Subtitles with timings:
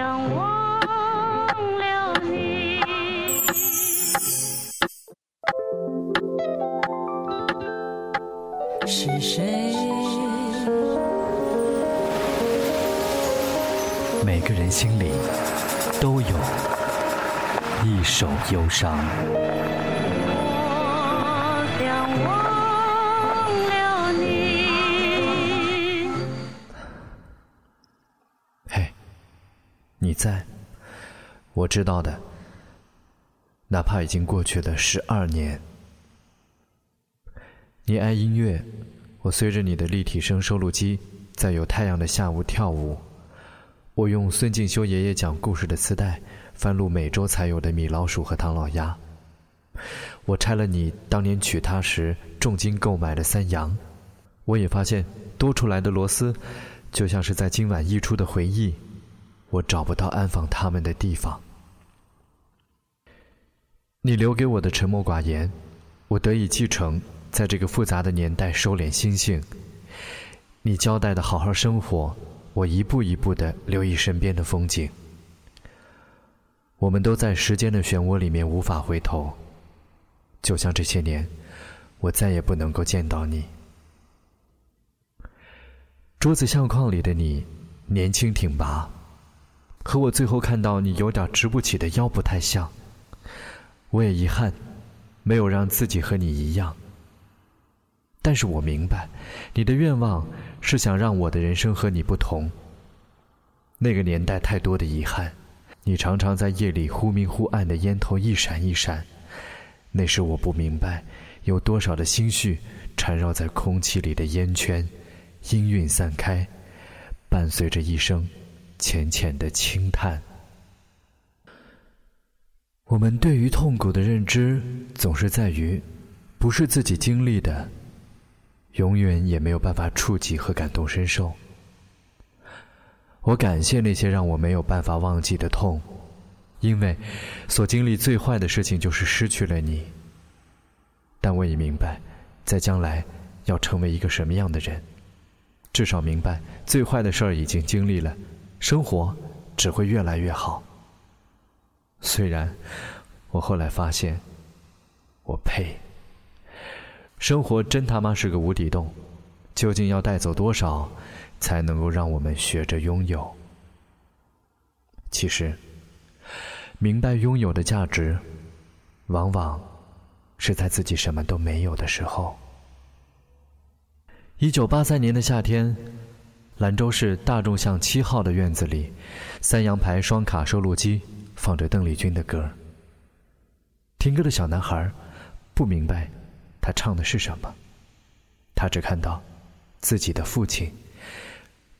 [0.00, 1.46] 想忘
[1.78, 2.80] 了你。
[8.86, 9.74] 是谁？
[14.24, 15.10] 每个人心里
[16.00, 16.28] 都有
[17.84, 18.98] 一首忧伤。
[30.02, 30.42] 你在，
[31.52, 32.18] 我知道的。
[33.68, 35.60] 哪怕已经过去了十二年，
[37.84, 38.64] 你爱音乐，
[39.20, 40.98] 我随着你的立体声收录机，
[41.34, 42.96] 在有太阳的下午跳舞。
[43.94, 46.18] 我用孙敬修爷爷讲故事的磁带，
[46.54, 48.96] 翻录每周才有的米老鼠和唐老鸭。
[50.24, 53.76] 我拆了你当年娶她时重金购买的三洋，
[54.46, 55.04] 我也发现
[55.36, 56.34] 多出来的螺丝，
[56.90, 58.74] 就像是在今晚溢出的回忆，
[59.50, 61.40] 我找不到安放他们的地方。
[64.00, 65.50] 你留给我的沉默寡言，
[66.08, 69.42] 我得以继承，在这个复杂的年代收敛心性。
[70.62, 72.16] 你交代的好好生活，
[72.54, 74.88] 我一步一步的留意身边的风景。
[76.78, 79.30] 我们都在时间的漩涡里面无法回头，
[80.40, 81.28] 就像这些年，
[81.98, 83.44] 我再也不能够见到你。
[86.18, 87.44] 桌子相框里的你，
[87.86, 88.88] 年轻挺拔，
[89.82, 92.70] 和我最后看到你有点直不起的腰不太像。
[93.90, 94.52] 我也遗憾，
[95.22, 96.74] 没有让自己和你一样。
[98.22, 99.08] 但是我明白，
[99.54, 100.26] 你的愿望
[100.60, 102.50] 是想让我的人生和你不同。
[103.78, 105.32] 那个年代太多的遗憾，
[105.82, 109.02] 你常常在夜里忽明忽暗的烟头一闪一闪，
[109.90, 111.02] 那时我不明白，
[111.44, 112.58] 有多少的心绪
[112.96, 114.86] 缠绕在空气里的烟圈，
[115.42, 116.46] 氤氲散开，
[117.30, 118.28] 伴随着一声
[118.80, 120.20] 浅浅的轻叹。
[122.86, 124.60] 我们对于痛苦的认知，
[124.96, 125.80] 总是在于，
[126.38, 127.68] 不是自己经历的，
[128.72, 131.32] 永远也没有办法触及和感同身受。
[133.20, 135.80] 我感谢那些让我没有办法忘记的痛，
[136.60, 136.96] 因为
[137.46, 139.84] 所经历最坏的事情就是失去了你。
[141.20, 142.00] 但我也明白，
[142.44, 143.04] 在将来
[143.44, 144.82] 要成为一个什么样的人，
[145.72, 148.16] 至少明白最坏的事儿已经经历了，
[148.60, 149.14] 生活
[149.56, 150.62] 只会越来越好。
[152.00, 152.54] 虽然
[153.30, 154.20] 我后来发现，
[155.24, 155.76] 我配。
[157.18, 158.92] 生活真他妈是个无底洞，
[159.54, 160.88] 究竟要带走多少，
[161.40, 163.34] 才能够让我们学着拥有？
[165.10, 165.58] 其实，
[166.78, 168.16] 明白拥有的价值，
[169.08, 169.60] 往往
[170.38, 172.36] 是在自己什么都没有的时候。
[174.38, 175.76] 一九八三年的夏天，
[176.60, 178.92] 兰州市大众巷七号的院子里，
[179.40, 181.00] 三洋牌双卡收录机。
[181.34, 182.46] 放着邓丽君的歌。
[183.98, 184.92] 听歌的小男孩
[185.54, 186.06] 不明白
[186.60, 187.54] 他唱的是什么，
[188.54, 189.22] 他只看到
[189.78, 190.70] 自己的父亲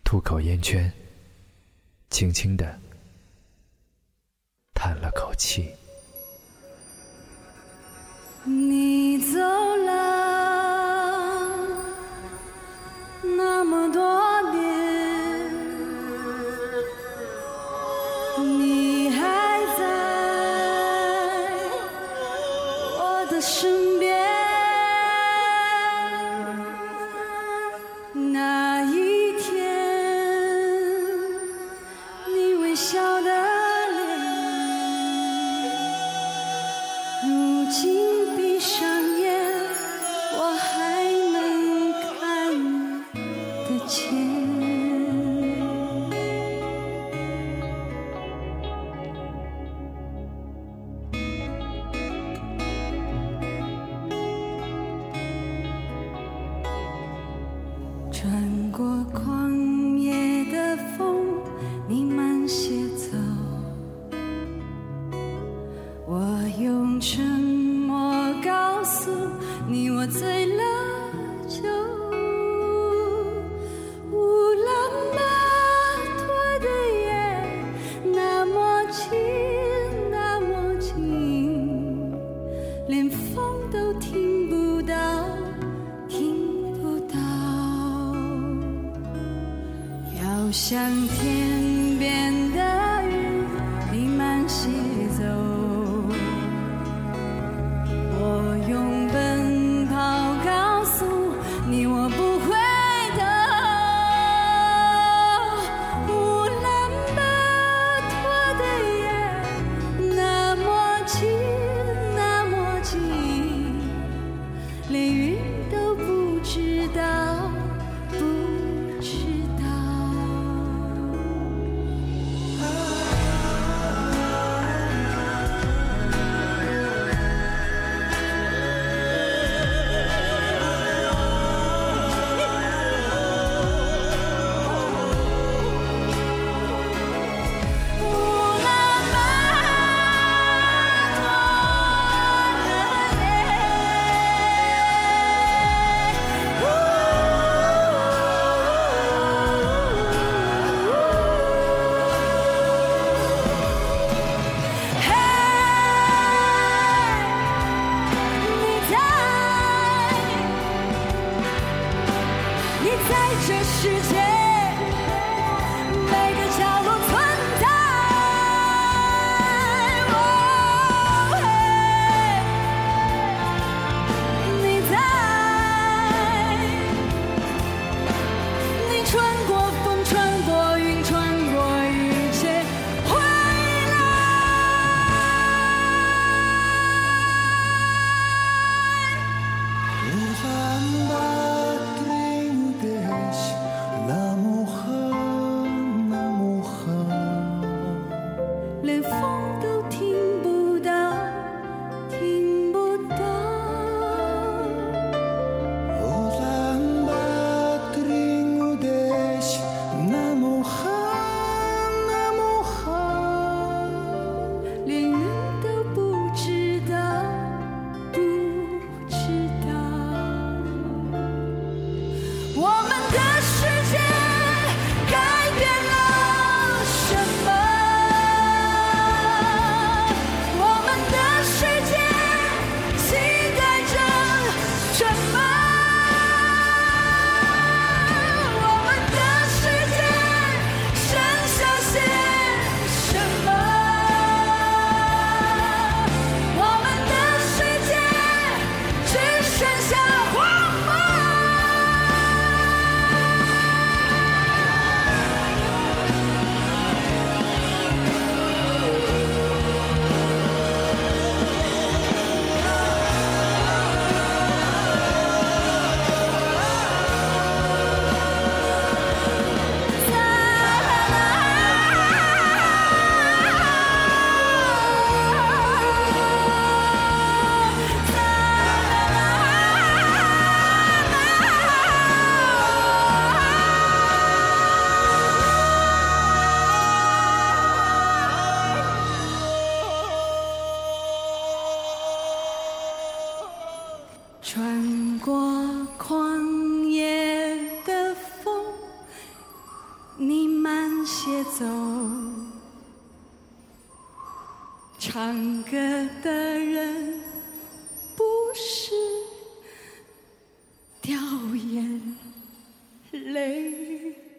[0.02, 0.90] 吐口烟圈，
[2.08, 2.74] 轻轻的
[4.72, 5.70] 叹了口气。
[8.46, 9.38] 你走
[9.84, 9.90] 了
[13.36, 14.19] 那么多
[90.70, 91.69] 向天。
[163.10, 163.78] 在这世
[164.08, 164.14] 界
[166.06, 167.10] 每个角落存
[167.60, 167.64] 在。
[170.12, 170.14] 哦，
[174.62, 174.94] 你在，
[178.88, 179.12] 你穿
[179.48, 179.50] 过
[179.82, 180.10] 风，穿
[180.42, 180.48] 过
[180.78, 181.10] 云，穿
[181.52, 181.56] 过
[181.88, 181.90] 一
[182.38, 182.40] 切，
[183.08, 183.10] 回
[183.90, 183.92] 来。
[190.06, 190.42] 无法
[191.10, 191.49] 安。
[301.58, 301.66] 走，
[304.98, 305.70] 唱歌
[306.22, 307.20] 的人
[308.16, 308.24] 不
[308.54, 308.92] 是
[311.02, 311.18] 掉
[311.56, 312.16] 眼
[313.12, 314.29] 泪。